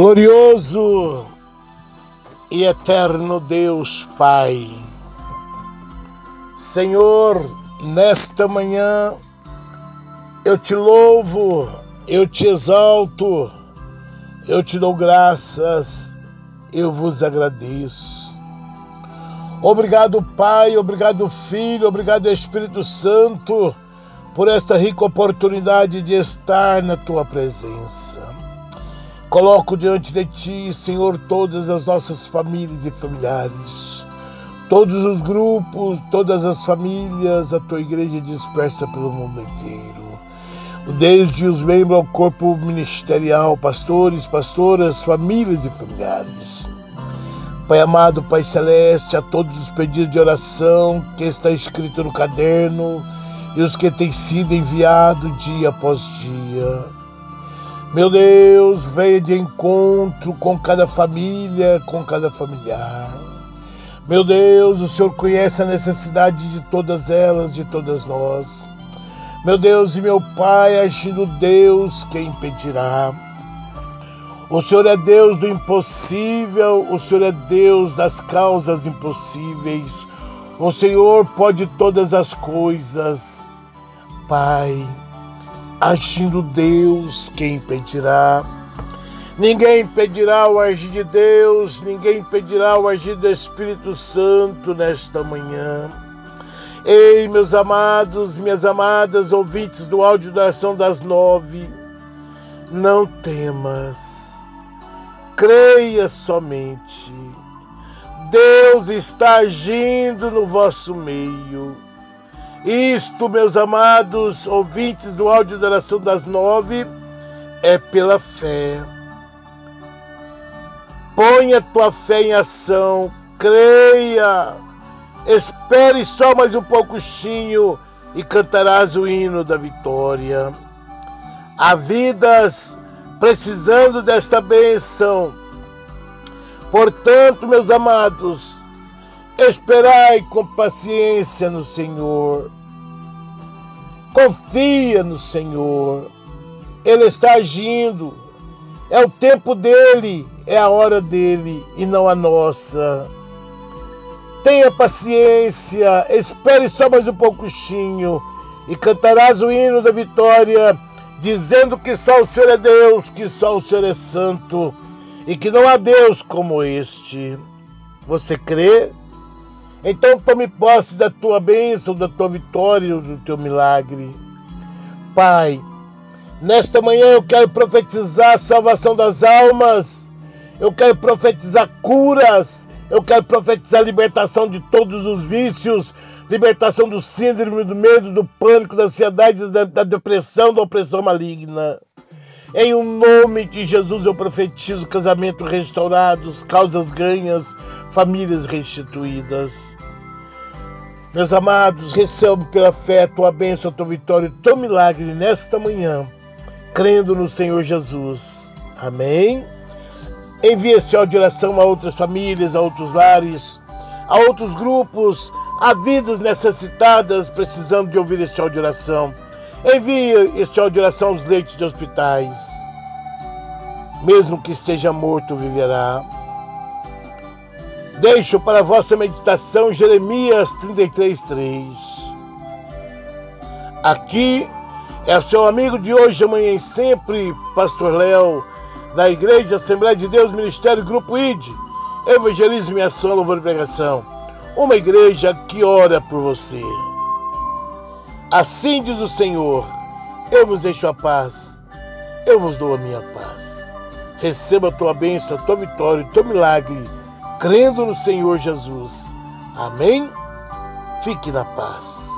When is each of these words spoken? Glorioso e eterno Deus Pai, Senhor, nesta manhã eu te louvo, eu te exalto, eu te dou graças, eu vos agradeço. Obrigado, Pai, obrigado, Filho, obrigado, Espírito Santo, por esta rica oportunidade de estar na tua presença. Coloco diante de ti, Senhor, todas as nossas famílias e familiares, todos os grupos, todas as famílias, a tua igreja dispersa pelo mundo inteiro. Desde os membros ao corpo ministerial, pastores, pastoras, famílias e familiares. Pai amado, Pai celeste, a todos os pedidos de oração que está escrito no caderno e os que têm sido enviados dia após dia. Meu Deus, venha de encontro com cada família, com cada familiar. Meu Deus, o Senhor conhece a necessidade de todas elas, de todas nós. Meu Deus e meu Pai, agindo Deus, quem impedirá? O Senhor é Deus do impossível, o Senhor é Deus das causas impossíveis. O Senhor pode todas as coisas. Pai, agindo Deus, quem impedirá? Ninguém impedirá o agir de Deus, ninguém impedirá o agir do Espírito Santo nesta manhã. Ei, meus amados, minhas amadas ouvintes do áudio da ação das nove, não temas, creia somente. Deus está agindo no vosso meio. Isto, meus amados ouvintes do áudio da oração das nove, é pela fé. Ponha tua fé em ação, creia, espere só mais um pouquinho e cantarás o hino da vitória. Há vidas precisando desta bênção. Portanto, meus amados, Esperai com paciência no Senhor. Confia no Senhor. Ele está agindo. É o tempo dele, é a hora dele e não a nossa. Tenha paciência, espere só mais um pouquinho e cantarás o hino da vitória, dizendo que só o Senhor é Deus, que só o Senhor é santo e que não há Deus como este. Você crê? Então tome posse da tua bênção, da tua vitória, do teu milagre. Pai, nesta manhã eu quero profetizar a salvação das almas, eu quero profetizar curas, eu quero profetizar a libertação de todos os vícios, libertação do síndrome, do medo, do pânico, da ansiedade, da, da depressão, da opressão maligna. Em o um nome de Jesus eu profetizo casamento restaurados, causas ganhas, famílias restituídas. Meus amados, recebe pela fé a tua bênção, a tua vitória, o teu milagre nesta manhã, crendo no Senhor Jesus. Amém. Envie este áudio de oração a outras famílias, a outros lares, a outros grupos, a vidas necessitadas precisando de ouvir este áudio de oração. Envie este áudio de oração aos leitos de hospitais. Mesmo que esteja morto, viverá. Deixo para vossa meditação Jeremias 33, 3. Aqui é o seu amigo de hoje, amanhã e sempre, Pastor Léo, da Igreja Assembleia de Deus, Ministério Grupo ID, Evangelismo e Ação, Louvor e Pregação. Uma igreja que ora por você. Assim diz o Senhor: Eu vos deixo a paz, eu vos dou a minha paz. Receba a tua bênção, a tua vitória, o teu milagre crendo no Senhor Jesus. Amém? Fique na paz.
Glorioso 0.00 1.26
e 2.52 2.62
eterno 2.62 3.40
Deus 3.40 4.06
Pai, 4.16 4.70
Senhor, 6.56 7.44
nesta 7.82 8.46
manhã 8.46 9.14
eu 10.44 10.56
te 10.56 10.72
louvo, 10.72 11.68
eu 12.06 12.28
te 12.28 12.46
exalto, 12.46 13.50
eu 14.46 14.62
te 14.62 14.78
dou 14.78 14.94
graças, 14.94 16.14
eu 16.72 16.92
vos 16.92 17.20
agradeço. 17.20 18.32
Obrigado, 19.60 20.22
Pai, 20.36 20.76
obrigado, 20.76 21.28
Filho, 21.28 21.88
obrigado, 21.88 22.28
Espírito 22.28 22.84
Santo, 22.84 23.74
por 24.32 24.46
esta 24.46 24.76
rica 24.76 25.04
oportunidade 25.04 26.00
de 26.02 26.14
estar 26.14 26.84
na 26.84 26.96
tua 26.96 27.24
presença. 27.24 28.47
Coloco 29.30 29.76
diante 29.76 30.10
de 30.10 30.24
ti, 30.24 30.72
Senhor, 30.72 31.18
todas 31.28 31.68
as 31.68 31.84
nossas 31.84 32.26
famílias 32.26 32.86
e 32.86 32.90
familiares, 32.90 34.06
todos 34.70 35.04
os 35.04 35.20
grupos, 35.20 36.00
todas 36.10 36.46
as 36.46 36.64
famílias, 36.64 37.52
a 37.52 37.60
tua 37.60 37.78
igreja 37.78 38.22
dispersa 38.22 38.86
pelo 38.86 39.12
mundo 39.12 39.42
inteiro. 39.42 40.18
Desde 40.98 41.46
os 41.46 41.60
membros 41.60 41.98
ao 41.98 42.04
corpo 42.06 42.56
ministerial, 42.56 43.54
pastores, 43.54 44.24
pastoras, 44.24 45.02
famílias 45.02 45.66
e 45.66 45.70
familiares. 45.70 46.66
Pai 47.68 47.82
amado, 47.82 48.22
Pai 48.22 48.42
celeste, 48.42 49.14
a 49.14 49.20
todos 49.20 49.54
os 49.58 49.70
pedidos 49.72 50.10
de 50.10 50.18
oração 50.18 51.04
que 51.18 51.24
está 51.24 51.50
escrito 51.50 52.02
no 52.02 52.12
caderno 52.14 53.04
e 53.54 53.60
os 53.60 53.76
que 53.76 53.90
têm 53.90 54.10
sido 54.10 54.54
enviados 54.54 55.44
dia 55.44 55.68
após 55.68 56.00
dia. 56.20 56.97
Meu 57.94 58.10
Deus, 58.10 58.92
venha 58.92 59.18
de 59.18 59.34
encontro 59.34 60.34
com 60.34 60.58
cada 60.58 60.86
família, 60.86 61.82
com 61.86 62.04
cada 62.04 62.30
familiar. 62.30 63.08
Meu 64.06 64.22
Deus, 64.22 64.80
o 64.80 64.86
Senhor 64.86 65.14
conhece 65.14 65.62
a 65.62 65.66
necessidade 65.66 66.36
de 66.52 66.60
todas 66.70 67.08
elas, 67.08 67.54
de 67.54 67.64
todas 67.64 68.04
nós. 68.04 68.68
Meu 69.42 69.56
Deus 69.56 69.96
e 69.96 70.02
meu 70.02 70.20
Pai, 70.36 70.78
agindo 70.80 71.24
Deus, 71.38 72.04
quem 72.04 72.26
impedirá? 72.26 73.14
O 74.50 74.60
Senhor 74.60 74.86
é 74.86 74.96
Deus 74.96 75.38
do 75.38 75.48
impossível, 75.48 76.86
o 76.90 76.98
Senhor 76.98 77.22
é 77.22 77.32
Deus 77.32 77.94
das 77.94 78.20
causas 78.20 78.86
impossíveis. 78.86 80.06
O 80.58 80.70
Senhor 80.70 81.24
pode 81.24 81.66
todas 81.78 82.12
as 82.12 82.34
coisas. 82.34 83.50
Pai, 84.28 84.86
agindo 85.80 86.42
Deus, 86.42 87.30
quem 87.36 87.56
impedirá? 87.56 88.44
Ninguém 89.38 89.82
impedirá 89.82 90.48
o 90.48 90.58
agir 90.58 90.90
de 90.90 91.04
Deus, 91.04 91.80
ninguém 91.80 92.18
impedirá 92.18 92.76
o 92.76 92.88
agir 92.88 93.14
do 93.14 93.28
Espírito 93.28 93.94
Santo 93.94 94.74
nesta 94.74 95.22
manhã. 95.22 95.88
Ei, 96.84 97.28
meus 97.28 97.54
amados, 97.54 98.38
minhas 98.38 98.64
amadas 98.64 99.32
ouvintes 99.32 99.86
do 99.86 100.02
áudio 100.02 100.32
da 100.32 100.46
ação 100.46 100.74
das 100.74 101.00
nove, 101.00 101.68
não 102.70 103.06
temas, 103.06 104.44
creia 105.36 106.08
somente. 106.08 107.12
Deus 108.30 108.88
está 108.88 109.36
agindo 109.36 110.30
no 110.30 110.44
vosso 110.44 110.94
meio. 110.94 111.87
Isto, 112.64 113.28
meus 113.28 113.56
amados 113.56 114.46
ouvintes 114.46 115.12
do 115.12 115.28
áudio 115.28 115.58
da 115.58 115.68
oração 115.68 116.00
das 116.00 116.24
nove, 116.24 116.86
é 117.62 117.78
pela 117.78 118.18
fé. 118.18 118.80
Ponha 121.14 121.60
tua 121.60 121.90
fé 121.90 122.22
em 122.22 122.32
ação, 122.32 123.12
creia, 123.38 124.54
espere 125.26 126.04
só 126.04 126.34
mais 126.34 126.54
um 126.54 126.62
pouquinho 126.62 127.78
e 128.14 128.22
cantarás 128.22 128.96
o 128.96 129.06
hino 129.06 129.44
da 129.44 129.56
vitória. 129.56 130.52
Há 131.56 131.74
vidas 131.74 132.78
precisando 133.18 134.02
desta 134.02 134.40
bênção. 134.40 135.34
Portanto, 136.70 137.48
meus 137.48 137.70
amados, 137.70 138.67
Esperai 139.38 140.20
com 140.22 140.44
paciência 140.44 141.48
no 141.48 141.62
Senhor. 141.62 142.50
Confia 144.12 145.04
no 145.04 145.16
Senhor. 145.16 146.10
Ele 146.84 147.04
está 147.04 147.34
agindo. 147.34 148.12
É 148.90 149.00
o 149.04 149.08
tempo 149.08 149.54
dele, 149.54 150.26
é 150.44 150.58
a 150.58 150.68
hora 150.68 151.00
dele 151.00 151.64
e 151.76 151.86
não 151.86 152.08
a 152.08 152.16
nossa. 152.16 153.08
Tenha 154.42 154.72
paciência, 154.72 156.06
espere 156.10 156.68
só 156.68 156.90
mais 156.90 157.06
um 157.06 157.14
pouquinho 157.14 158.20
e 158.66 158.74
cantarás 158.74 159.42
o 159.42 159.52
hino 159.52 159.80
da 159.80 159.92
vitória, 159.92 160.76
dizendo 161.20 161.78
que 161.78 161.94
só 161.96 162.22
o 162.22 162.26
Senhor 162.26 162.48
é 162.50 162.56
Deus, 162.56 163.10
que 163.10 163.28
só 163.28 163.56
o 163.56 163.60
Senhor 163.60 163.84
é 163.84 163.94
santo 163.94 164.74
e 165.26 165.36
que 165.36 165.50
não 165.50 165.68
há 165.68 165.76
Deus 165.76 166.22
como 166.22 166.62
este. 166.62 167.38
Você 168.06 168.36
crê? 168.36 168.90
Então 169.84 170.18
tome 170.18 170.48
posse 170.48 170.98
da 170.98 171.08
tua 171.08 171.38
bênção, 171.38 171.94
da 171.94 172.08
tua 172.08 172.28
vitória, 172.28 172.96
do 172.96 173.16
teu 173.18 173.38
milagre. 173.38 174.14
Pai, 175.14 175.60
nesta 176.42 176.82
manhã 176.82 177.06
eu 177.06 177.22
quero 177.22 177.48
profetizar 177.48 178.32
a 178.32 178.38
salvação 178.38 178.96
das 178.96 179.22
almas, 179.22 180.12
eu 180.60 180.72
quero 180.72 180.96
profetizar 180.96 181.68
curas, 181.80 182.68
eu 182.90 183.02
quero 183.02 183.22
profetizar 183.22 183.80
a 183.80 183.84
libertação 183.84 184.48
de 184.48 184.58
todos 184.60 185.06
os 185.06 185.24
vícios, 185.24 185.94
libertação 186.28 186.88
do 186.88 187.00
síndrome, 187.00 187.62
do 187.62 187.74
medo, 187.74 188.10
do 188.12 188.24
pânico, 188.24 188.74
da 188.74 188.84
ansiedade, 188.84 189.48
da, 189.48 189.64
da 189.64 189.84
depressão, 189.84 190.52
da 190.52 190.62
opressão 190.62 191.02
maligna. 191.02 191.80
Em 192.54 192.72
o 192.72 192.80
um 192.80 192.98
nome 192.98 193.44
de 193.44 193.66
Jesus 193.66 194.06
eu 194.06 194.14
profetizo 194.14 194.86
casamento 194.86 195.44
restaurados, 195.44 196.42
causas 196.44 196.90
ganhas, 196.90 197.54
famílias 197.90 198.46
restituídas. 198.46 199.76
Meus 201.12 201.30
amados, 201.30 201.92
recebe 201.92 202.46
pela 202.46 202.72
fé 202.72 203.02
a 203.02 203.08
tua 203.08 203.30
bênção, 203.30 203.70
a 203.70 203.74
tua 203.74 203.84
vitória, 203.84 204.30
o 204.30 204.42
teu 204.42 204.56
milagre 204.56 205.04
nesta 205.04 205.58
manhã, 205.58 206.10
crendo 206.72 207.14
no 207.14 207.28
Senhor 207.28 207.62
Jesus. 207.62 208.54
Amém. 208.80 209.44
Envie 210.42 210.72
este 210.72 210.96
áudio 210.96 211.10
de 211.10 211.16
oração 211.18 211.60
a 211.60 211.64
outras 211.64 211.94
famílias, 211.94 212.56
a 212.56 212.62
outros 212.62 212.94
lares, 212.94 213.60
a 214.06 214.16
outros 214.20 214.54
grupos, 214.54 215.30
a 215.60 215.74
vidas 215.74 216.18
necessitadas 216.18 217.28
precisando 217.28 217.90
de 217.90 217.98
ouvir 217.98 218.18
este 218.20 218.40
áudio 218.40 218.54
de 218.54 218.60
oração. 218.60 219.27
Envie 219.64 220.12
este 220.40 220.60
áudio 220.60 220.74
de 220.74 220.80
oração 220.80 221.08
aos 221.08 221.24
leitos 221.24 221.56
de 221.56 221.64
hospitais. 221.64 222.64
Mesmo 224.02 224.40
que 224.40 224.52
esteja 224.52 224.92
morto, 224.92 225.34
viverá. 225.34 226.04
Deixo 228.00 228.38
para 228.38 228.62
vossa 228.62 228.96
meditação 228.96 229.72
Jeremias 229.72 230.52
33, 230.60 231.22
3. 231.22 232.14
Aqui 233.82 234.48
é 235.06 235.18
o 235.18 235.22
seu 235.22 235.46
amigo 235.48 235.76
de 235.76 235.92
hoje, 235.92 236.22
amanhã 236.22 236.52
e 236.52 236.58
sempre, 236.58 237.34
Pastor 237.56 237.94
Léo, 237.94 238.44
da 238.94 239.10
Igreja 239.10 239.56
Assembleia 239.56 239.96
de 239.96 240.06
Deus, 240.06 240.32
Ministério 240.32 240.84
Grupo 240.84 241.18
ID, 241.18 241.48
Evangelismo 242.06 242.78
e 242.78 242.82
Ação, 242.82 243.16
Louvor 243.16 243.38
e 243.38 243.40
Pregação. 243.40 244.04
Uma 244.56 244.76
igreja 244.76 245.34
que 245.48 245.64
ora 245.64 246.00
por 246.00 246.20
você. 246.20 246.62
Assim 248.30 248.82
diz 248.82 249.00
o 249.00 249.08
Senhor: 249.08 249.66
Eu 250.30 250.46
vos 250.46 250.62
deixo 250.62 250.86
a 250.86 250.92
paz, 250.92 251.62
eu 252.26 252.38
vos 252.38 252.58
dou 252.58 252.74
a 252.74 252.78
minha 252.78 253.00
paz. 253.14 253.72
Receba 254.20 254.68
a 254.68 254.72
tua 254.72 254.92
bênção, 254.92 255.38
a 255.38 255.42
tua 255.42 255.56
vitória, 255.56 256.04
o 256.04 256.10
teu 256.10 256.24
milagre 256.24 256.88
crendo 257.38 257.86
no 257.86 257.94
Senhor 257.94 258.36
Jesus. 258.38 259.14
Amém? 259.56 260.10
Fique 261.02 261.30
na 261.30 261.44
paz. 261.44 262.17